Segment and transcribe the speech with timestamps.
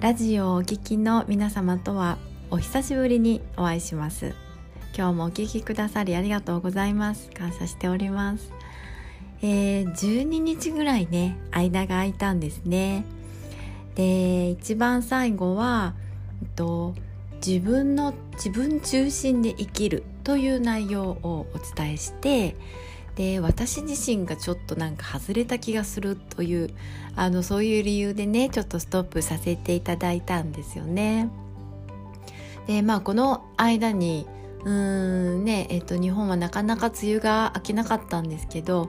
[0.00, 2.16] ラジオをお聴きの皆様とは
[2.50, 4.34] お久しぶりにお会いします。
[4.96, 7.28] 今日もお聴きくださりありがとうございます。
[7.32, 8.50] 感謝しております。
[9.42, 13.04] えー、12日ぐらいね間が空いたんですね。
[13.94, 15.92] で一番最後は、
[16.40, 16.94] えっと、
[17.46, 22.56] 自分の自分中心で生きるという内容をお伝えして
[23.16, 26.70] で私自身がちょっとなんか外れた気がするという
[27.16, 31.28] あのそういう理由でねちょっとストップさせていただいたんですよね。
[32.66, 34.26] でまあこの間に
[34.64, 34.70] うー
[35.38, 38.88] んねえっと日本はなかなか梅雨が明けなかったんですけど、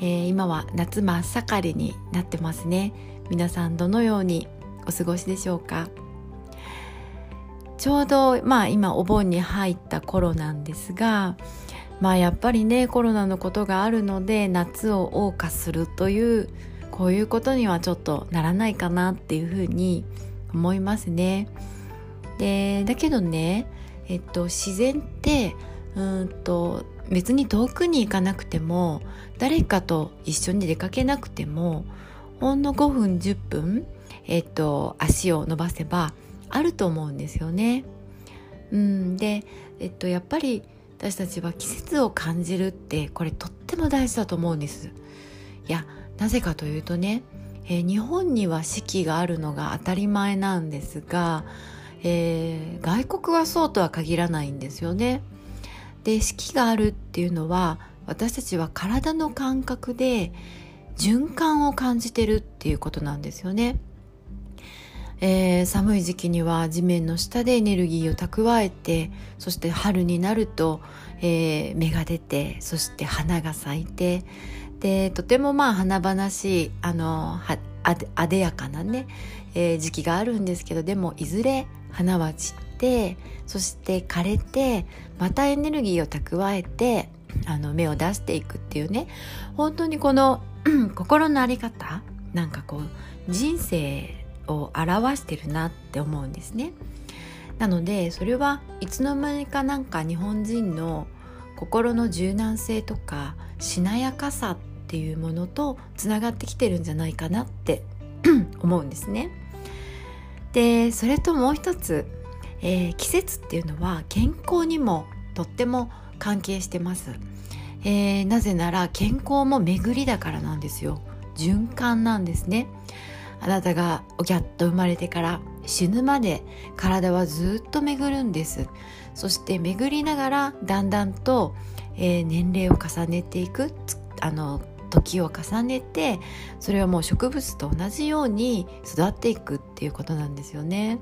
[0.00, 2.92] えー、今は夏真っ盛りになってますね
[3.30, 4.48] 皆さんどのように
[4.86, 5.88] お過ごしでしょうか？
[7.78, 11.36] ちょうどまあ今お盆に入った頃なんですが
[12.02, 16.48] まあやっぱりねコロナのことがあるので夏を謳歌するという
[16.90, 20.04] こういうことにはちょっとならないかなっていうふうに
[20.52, 21.46] 思いますね。
[22.38, 23.68] でだけどね、
[24.08, 25.54] えっと、自然って
[25.94, 29.00] うんと別に遠くに行かなくても
[29.38, 31.84] 誰かと一緒に出かけなくても
[32.40, 33.86] ほんの5分10分、
[34.26, 36.14] えっと、足を伸ばせば
[36.50, 37.84] あると思うんですよね。
[38.72, 39.44] うん、で、
[39.78, 40.64] えっと、やっぱり
[41.02, 44.92] 私たちは季節を感じるってこれとっても大事だと思うんです。
[45.66, 45.84] いや
[46.16, 47.24] なぜかというとね、
[47.66, 51.44] えー、日本には四季があるのが当たり前なんですが、
[52.04, 55.22] えー、外国はそうとは限らないんですよね。
[56.04, 60.32] で四季があるっていうのは私たちは体の感覚で
[60.96, 63.80] 循環を感じてるっていうことなんですよね。
[65.24, 70.80] えー、寒い時期には地面の下でエネルギーを蓄えてそして春になると、
[71.18, 74.24] えー、芽が出てそして花が咲いて
[74.80, 77.58] でとてもまあ華々しいあのあ
[78.16, 79.06] あでやかなね、
[79.54, 83.16] えー、時期があるんですけどでもいずれ花は散って
[83.46, 84.86] そして枯れて
[85.20, 87.10] またエネルギーを蓄えて
[87.46, 89.06] あの芽を出していくっていうね
[89.56, 90.42] 本当にこの
[90.96, 92.02] 心の在り方
[92.34, 94.21] なんかこう人生
[94.54, 96.72] を表してるなって思うんですね。
[97.58, 101.06] なのでそれはいつの間にかなんか日本人の
[101.56, 104.56] 心の柔軟性とかしなやかさっ
[104.88, 107.82] ていうものとつながってきてるんじゃないかなって
[108.60, 109.30] 思うんですね。
[110.52, 112.06] でそれともう一つ、
[112.60, 117.12] えー、季節っていうのは健康にもとっても関係してます。
[117.84, 121.00] えー、なぜなら健康も巡りだからなんですよ
[121.36, 122.68] 循環なんですね
[123.42, 126.42] あなたがおぎゃっと生まれてから死ぬまで
[126.76, 128.68] 体はずっと巡るんです
[129.14, 131.54] そして巡りながらだんだんと、
[131.96, 133.72] えー、年齢を重ねていく
[134.20, 136.20] あの時を重ねて
[136.60, 140.98] それはもう植物と同じように育っていくっていうことなんですよね。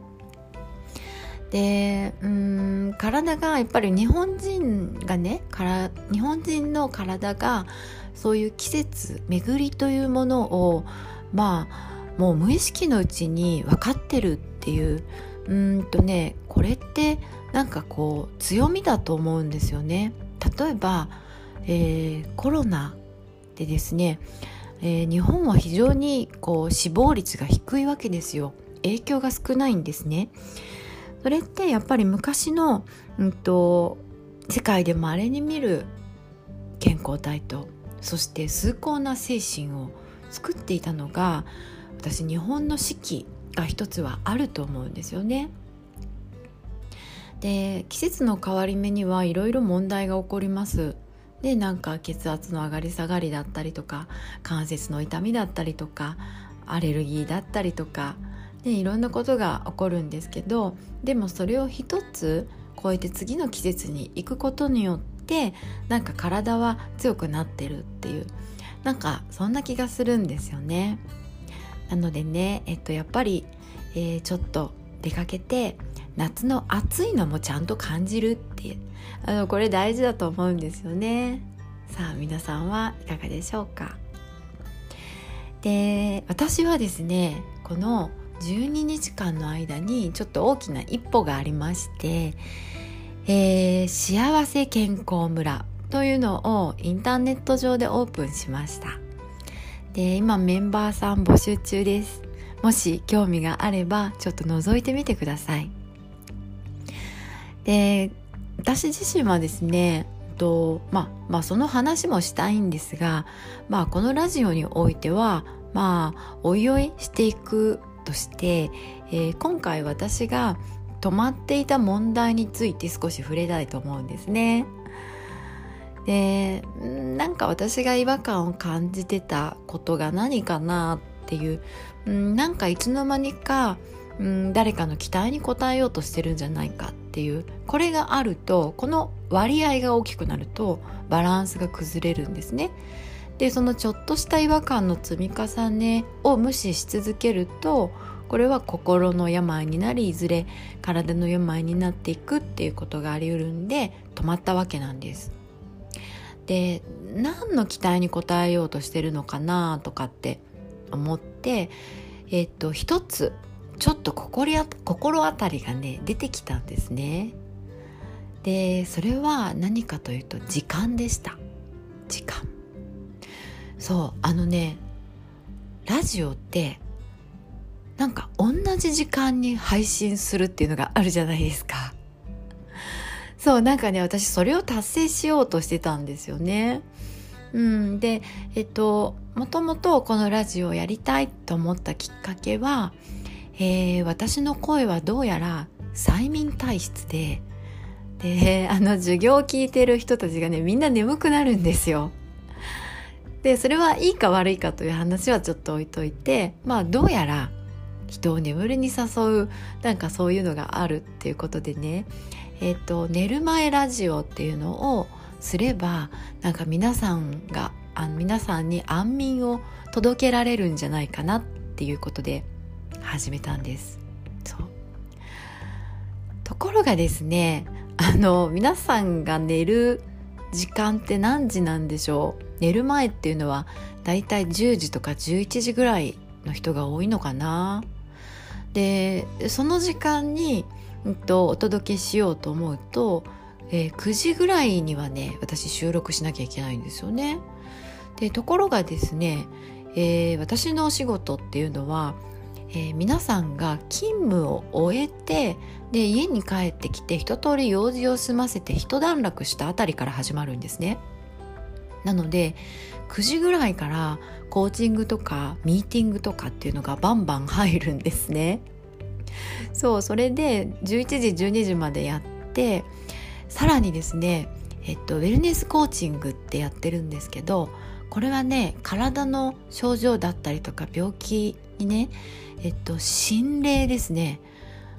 [1.50, 7.66] でうん体がやっぱり日本人がねから日本人の体が
[8.14, 10.84] そういう季節巡りというものを
[11.32, 15.02] まあもう無意識のうちに分かってるっていう
[15.46, 17.18] うんとねこれって
[17.52, 20.12] なんかこう強みだと思うんですよね。
[20.58, 21.08] 例えば、
[21.64, 22.94] えー、コロナ
[23.56, 24.18] でですね、
[24.80, 28.52] えー、日本は非常にこう死亡率が低いわけですよ。
[28.82, 30.28] 影響が少ないんですね。
[31.22, 32.84] それってやっぱり昔の、
[33.18, 33.98] うんと、
[34.48, 35.84] 世界でまれに見る
[36.80, 37.68] 健康体と
[38.00, 39.90] そして崇高な精神を
[40.30, 41.44] 作っていたのが
[42.00, 45.50] 私日本の四季が一つはあると思うんですよね。
[47.40, 50.96] で季節の変わり目にはいろいろ問題が起こります。
[51.42, 54.08] でなんか血圧の上がり下がりだったりとか
[54.42, 56.16] 関節の痛みだったりとか
[56.66, 58.16] アレルギーだったりとか、
[58.62, 62.48] でいろんなことが起こるんですけどでもそれを一つ
[62.82, 65.52] 超えて次の季節に行くことによって
[65.88, 68.26] なんか体は強くなってるっていう
[68.84, 70.98] なんかそんな気がするんですよね。
[71.90, 73.44] なのでね、えっと、やっぱり、
[73.94, 74.72] えー、ちょっと
[75.02, 75.76] 出かけて
[76.16, 78.78] 夏の暑いのもちゃんと感じるって
[79.24, 81.42] あのこれ大事だと思うんですよね。
[81.88, 83.96] さあ皆さんはいかがでしょうか。
[85.62, 88.10] で私はですねこの
[88.40, 92.34] 12日間の間にちょっと大きな一歩がありまして、
[93.26, 98.98] えー、幸せ健康村というのをインターネット上でオープンしました。
[99.92, 102.22] で今メンバーさん募集中です
[102.62, 105.70] もし興味があればちょっと覗いてみてください
[107.64, 108.10] で
[108.58, 110.06] 私自身はですね
[110.36, 113.26] とまあまあその話もしたいんですが
[113.68, 115.44] まあこのラジオにおいては
[115.74, 118.70] まあおいおいしていくとして、
[119.10, 120.58] えー、今回私が
[121.00, 124.66] 止まっていた問題について少し触れたいと思うんですね。
[126.06, 131.62] でなんか私が違和感を感じてたことが何かなっていう
[132.06, 133.76] なんかいつの間にか
[134.52, 142.70] 誰かの期待に応えようとしてるんじゃないかっていうこれがあるとこの割合が大きくなるとバランスが崩れるんですね。
[143.38, 147.90] でそのちょっとした違和感の積み重ねを無視し続けると
[148.28, 150.46] これは心の病になりいずれ
[150.82, 155.39] 体の病になっていくっていうことがあり得るんで止まったわけなんです。
[156.50, 156.82] で
[157.14, 160.40] 何の期待に応えようとしてるのかなとかって
[160.90, 161.70] 思って
[162.28, 163.32] えっと一つ
[163.78, 164.52] ちょっと心
[164.84, 167.34] 心当たりがね出てきたんですね。
[168.42, 171.38] でそれは何かというと時間でした。
[172.08, 172.48] 時間。
[173.78, 174.76] そうあのね
[175.86, 176.80] ラジオって
[177.96, 181.89] なんか同じ時間に配信するっていうのがあるじゃないですか。
[183.40, 186.82] そうなんかね私それを達成しようとしてたんですよね。
[187.54, 188.20] うんで
[188.54, 192.92] えっともともとこのラジオをやりたいと思ったきっかけは、
[193.54, 197.40] えー、私の声はどうやら催眠体質で
[198.18, 202.10] であの授業を聞いてる人たちがねみんな眠くなるんですよ。
[203.42, 207.50] でそれはいいか悪いかという話はちょっと置いといてまあどうやら
[208.06, 209.48] 人を眠りに誘う
[209.80, 212.04] なんかそういうのがあるっていうことでね
[212.60, 215.06] えっ、と寝る前ラジオっていうのを
[215.40, 216.10] すれば
[216.42, 219.60] なんか皆さんがあ皆さんに安眠を
[219.92, 222.44] 届けられるんじゃないかなっていうことで
[223.00, 223.98] 始めたんです。
[224.44, 224.60] そう。
[226.44, 227.64] ところがですね
[227.96, 230.02] あの皆さんが寝る
[230.52, 232.44] 時間って何時なんでしょう？
[232.60, 233.66] 寝る前っていうのは
[234.04, 237.82] だいたい10時とか11時ぐらいの人が多いのかな？
[238.72, 240.64] でその時間に、
[241.04, 243.24] うん、とお届けしようと思うと、
[243.70, 247.38] えー、9時ぐらいにはね私収録しなきゃいけないんですよね。
[248.16, 249.46] でところがですね、
[249.94, 252.14] えー、私のお仕事っていうのは、
[252.70, 255.56] えー、皆さんが勤務を終えて
[255.92, 260.98] で家に帰ってきて一通り用事を済ませて一段落したあたりから始まるんですね。
[262.04, 262.54] なので
[263.08, 264.18] 9時ぐらいから
[264.50, 268.60] コーチングとかミーティングとかっていうのがバンバン入るんですね。
[269.72, 272.22] そうそれで11時12時までやっ
[272.52, 272.84] て
[273.48, 274.48] さらにですね
[274.84, 277.70] えっとウェルネスコーチングってやってるんですけど
[278.08, 282.10] これはね体の症状だったりとか病気にね
[282.62, 284.40] えっと心霊ですね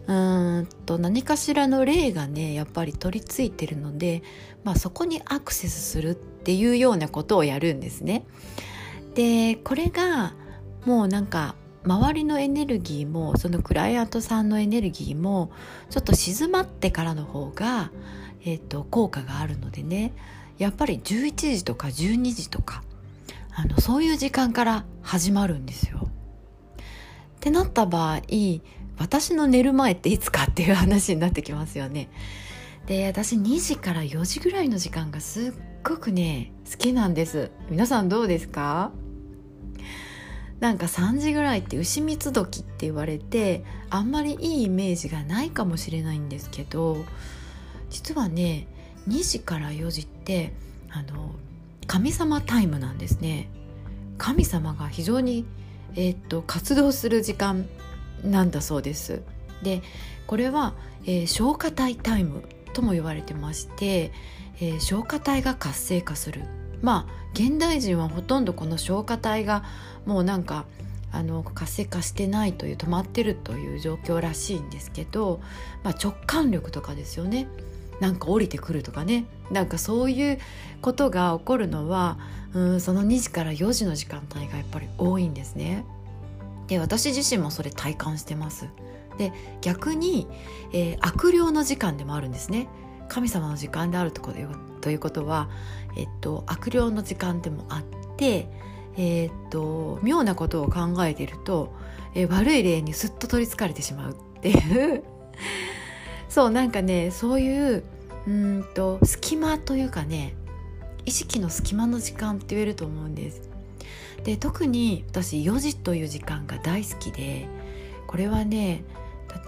[0.07, 4.23] うんと何かしらの霊がねやっぱり取り付いてるので、
[4.63, 8.25] まあ、そこにアクセスするっていうようなことをやるんですね。
[9.13, 10.33] でこれが
[10.85, 15.51] もうなんか周りのエネルギーもそのクライアントさんのエネルギーも
[15.89, 17.91] ちょっと静まってからの方が、
[18.45, 20.13] えーと、効果があるのでね
[20.57, 22.83] やっぱり11時とか12時とか
[23.55, 26.07] あのそういう時間から始まるんですよ。
[26.07, 28.19] ってなった場合
[28.99, 32.09] 私の寝る前っていつかっていう話になってきますよね。
[32.85, 38.91] で私2時から4時ぐらいの時間がすっごくね好きなんです皆さんどうですか？
[40.61, 46.97] なんか3時ぐらいって牛蜜時って言われてあんまりいいイメージがないかもしれないんですけど
[47.89, 48.67] 実はね
[49.09, 50.53] 2時から4時って
[50.91, 51.35] あの
[51.87, 53.49] 神様タイムなんですね。
[54.17, 55.45] 神様が非常に、
[55.95, 57.67] えー、っと活動する時間
[58.23, 59.23] なんだそうです。
[59.63, 59.81] で
[60.27, 60.75] これは、
[61.05, 64.11] えー、消化体タイムとも言われてまして、
[64.57, 66.43] えー、消化体が活性化する。
[66.81, 69.63] まあ現代人はほとんどこの消化体が
[70.05, 70.65] もうなんか
[71.11, 75.41] あの活性化してないという止まってるという状況らしいんですけど、
[75.83, 77.47] まあ、直感力とかですよね
[77.99, 80.39] なんか降りてくるとかねなんかそういう
[80.81, 82.17] ことが起こるのは
[82.53, 85.85] うんその2時から4時の時間帯がやっぱり多いんですね。
[86.67, 88.67] で私自身もそれ体感してます。
[89.17, 90.27] で逆に、
[90.73, 92.67] えー、悪霊の時間でもあるんですね。
[93.11, 94.31] 神様の時間であるとこ
[94.79, 95.49] ということは、
[95.97, 97.83] えっと、悪霊の時間でもあっ
[98.15, 98.47] て、
[98.95, 101.73] え、っと妙なことを考えていると、
[102.15, 105.03] え悪い例にすっと取りつかれてしまうっていう。
[106.29, 107.83] そうなんかねそういう
[108.27, 110.33] うんと隙間というかね
[111.05, 113.49] 意識の隙間の時間って言えると思うんです。
[114.23, 117.49] で特に私4時という時間が大好きで
[118.07, 118.85] これはね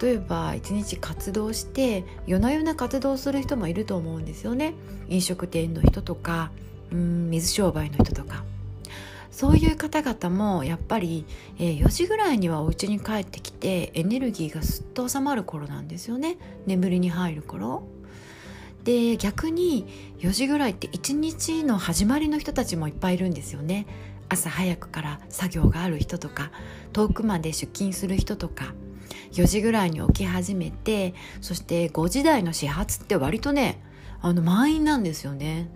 [0.01, 4.73] 例えば一日活動して夜な夜な活動する人もいると思うんですよね。
[5.09, 6.51] 飲食店の人とか
[6.91, 8.43] うん水商売の人とか。
[9.31, 11.25] そういう方々もやっぱり、
[11.57, 16.37] え、4時ぐらいにはお家に帰ってきてエネルギーがすっと収まる頃なんですよね。
[16.67, 17.83] 眠りに入る頃。
[18.83, 19.87] で逆に
[20.19, 23.87] 4時ぐらいって一日の始まりの人たちもいっぱいいるんですよね。
[24.29, 26.51] 朝早くから作業がある人とか
[26.91, 28.75] 遠くまで出勤する人とか。
[29.31, 33.81] 4時ぐらいに起き始めてそして5時台の始発って割とね
[34.21, 35.69] あの満員なんですよね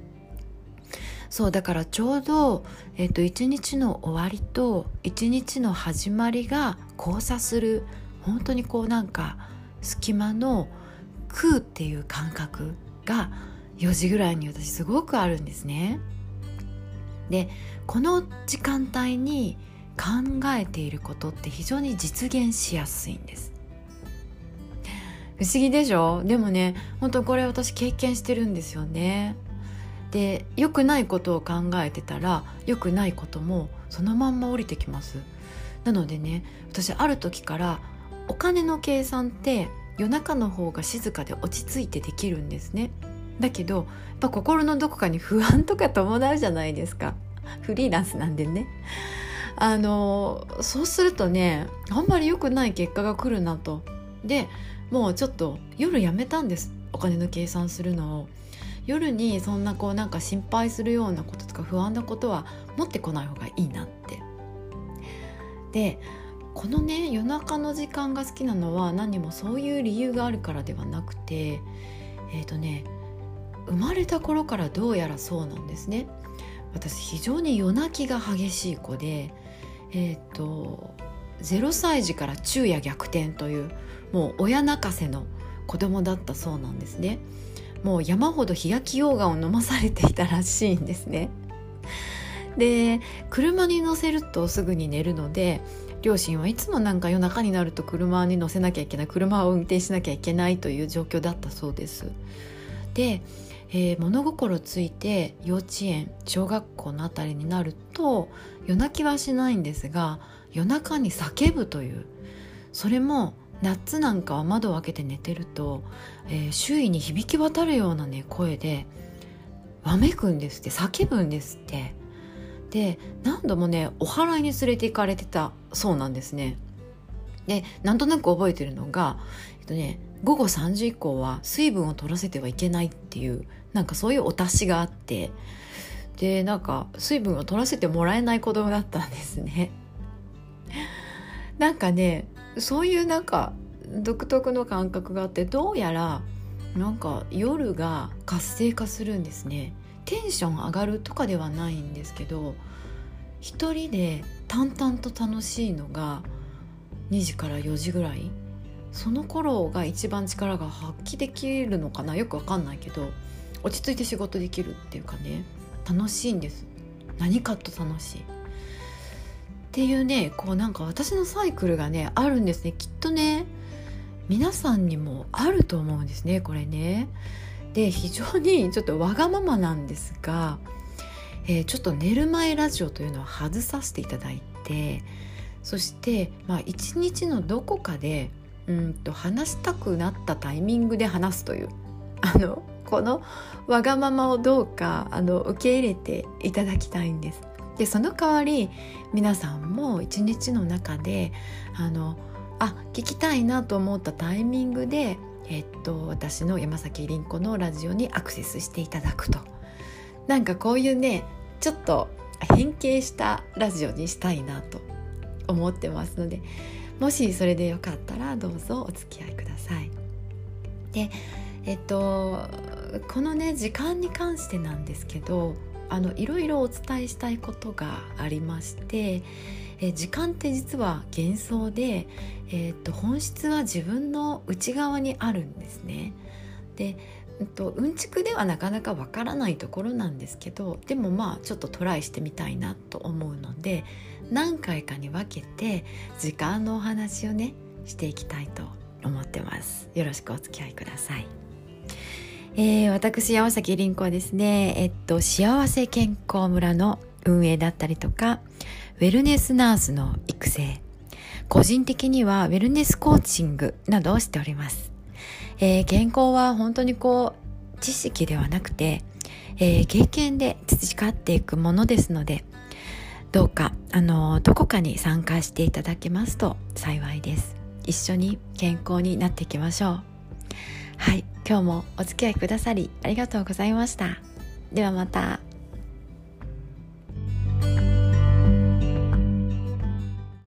[1.29, 2.65] そうだからちょうど、
[2.95, 7.83] えーと、一日の終わりと一日の始まりが交差する
[8.21, 9.37] 本当にこうなんか
[9.81, 10.67] 隙間の
[11.27, 12.75] 空っていう感覚
[13.05, 13.31] が
[13.77, 15.99] 4時ぐらいに私すごくあるんですね。
[17.29, 17.49] で
[17.85, 19.57] この時間帯に
[19.97, 23.51] 考えていることって非常に実現しやすいんです。
[25.37, 26.23] 不思議でしょ？
[26.23, 29.35] でもね本当これ私経験してるんですよね。
[30.11, 35.17] で良くないことを考えてたら良くないこともそのまんま降りてきます。
[35.83, 37.79] なのでね私ある時から
[38.27, 42.91] お金の計算って夜中の方が静かで落ち着いてできるんですね。
[43.39, 43.85] だけどやっ
[44.19, 47.13] ぱ心のどこかに不安とか伴うじゃないですか。
[47.61, 48.67] フリーランスなんでね。
[49.59, 53.83] あのそうするとねあんまり良くない結果が来るなと。
[54.23, 54.47] で
[54.91, 56.71] もうちょっと夜やめたんです。
[56.93, 58.27] お金の計算するのを。
[58.85, 62.45] 夜にそんなこうなんか心配するようなこととか不安なことは
[62.77, 64.21] 持ってこない方がいいなって。
[65.73, 65.99] で
[66.53, 71.59] このね夜中の時間が好きなのは何もそういう理由があるからではなくて
[72.31, 72.85] えっ、ー、とね
[73.67, 76.07] 生まれた頃からどうやらそうなんですね。
[76.73, 79.33] 私非常に夜泣きが激しい子で
[79.91, 80.93] えっ、ー、と
[81.41, 83.69] 0歳児から昼夜逆転という
[84.11, 85.25] もう親泣かせの
[85.67, 87.19] 子供だったそうなんですね。
[87.83, 91.29] もう山ほど冷やき溶岩を飲まされていたらしいんですね。
[92.57, 95.61] で車に乗せるとすぐに寝るので
[96.01, 102.09] 両親はいつもなんか夜中になると車に乗せなきゃいけない車を運転しなきゃいけないという状況だったそうです。
[102.93, 103.21] で
[103.69, 108.29] えー、物心ついて幼稚園小学校のあたりになると
[108.67, 110.19] 夜泣きはしないんですが
[110.51, 112.05] 夜中に叫ぶという。
[112.73, 113.33] それも
[113.63, 115.83] 夏なんかは窓を開けて寝てると、
[116.29, 118.85] えー、周囲に響き渡るようなね声で
[119.83, 121.95] わめくんですって叫ぶんですって。
[122.69, 126.57] で何度もねお祓いに連れて行かれてたそうなんですね。
[127.47, 129.17] でなんとなく覚えてるのが、
[129.61, 135.31] えっとね、午後3時以降は水分を取らせてはいけないっていうなんかそういうお達しがあって
[136.17, 139.71] でなんか水分を取らせてもらえない子供だったんですね。
[141.57, 143.53] なんかねそういうなんか
[143.87, 146.21] 独特の感覚があってどうやら
[146.75, 149.73] なんか夜が活性化するんですね。
[150.05, 152.55] テンション上がるとかではないんですけど
[153.41, 156.21] 一人で淡々と楽しいのが
[157.11, 158.31] 2時から4時ぐらい。
[158.93, 162.15] その頃が一番力が発揮できるのかな？
[162.15, 163.09] よくわかんないけど
[163.61, 165.43] 落ち着いて仕事できるっていうかね。
[165.89, 166.65] 楽しいんです。
[167.19, 168.19] 何かと楽しい。
[168.19, 168.23] っ
[169.71, 172.73] ていうねこうなんか私のサイクルがねあるんですね。
[172.77, 173.45] きっとね
[174.27, 177.07] 皆さんにもあると思うんですねこれね。
[177.73, 180.57] で非常にちょっとわがままなんですが、
[181.47, 185.03] えー、ちょっと寝る前ラジオというのは外させていただいて
[185.61, 188.31] そしてまあ一日のどこかで
[188.65, 191.69] うんと話したくなったタイミングで話すという。
[192.21, 193.21] あのこの
[193.67, 197.41] わがままをどうかあの受け入れていただきたいんです。
[197.77, 198.69] でその代わり
[199.13, 201.31] 皆さんも一日の中で
[201.75, 202.17] あの
[202.59, 205.17] あ聞きたいなと思ったタイミングで、
[205.47, 209.37] えっと、私の山崎凛子のラジオにアクセスしていただくと
[210.25, 211.23] なんかこういうね
[211.59, 212.09] ちょっと
[212.55, 214.81] 変形したラジオにしたいなと
[215.47, 216.41] 思ってますので
[216.99, 219.91] もしそれでよかったらどうぞお付き合いください。
[220.93, 221.11] で
[221.65, 222.47] えっと
[222.99, 225.55] このね時間に関してなんですけど
[225.89, 229.23] あのいろいろお伝えしたいことがありまして
[229.79, 232.07] え時間って実は幻想で、
[232.49, 236.13] えー、っと本質は自分の内側にあるんですね。
[236.75, 236.97] で
[237.39, 243.83] うんと、うんちくではなかなかわからないところなんですけどでもまあちょっとトライしてみたいなと思うので
[244.31, 245.85] 何回かに分けて
[246.19, 247.53] 時間のお話をね
[247.85, 248.63] していきたいと
[249.03, 251.46] 思ってますよろしくお付き合いください
[252.59, 258.39] えー、私山崎凛子はですね、えっと、幸せ健康村の運営だったりとか
[258.97, 260.81] ウェルネスナースの育成。
[261.49, 264.91] 個人的にはウェルネスコーチングなどをしております、
[265.59, 267.35] えー、健康は本当にこ
[267.75, 269.01] う知識ではなくて、
[269.57, 272.43] えー、経験で培っていくものですので
[273.31, 277.55] どうかあのどこかに参加していただけますと幸いです。
[277.85, 280.01] 一緒に健康になっていきましょう。
[280.97, 284.17] はい今日もお付き合いくださりありがとうございました。
[284.71, 285.46] ではまた。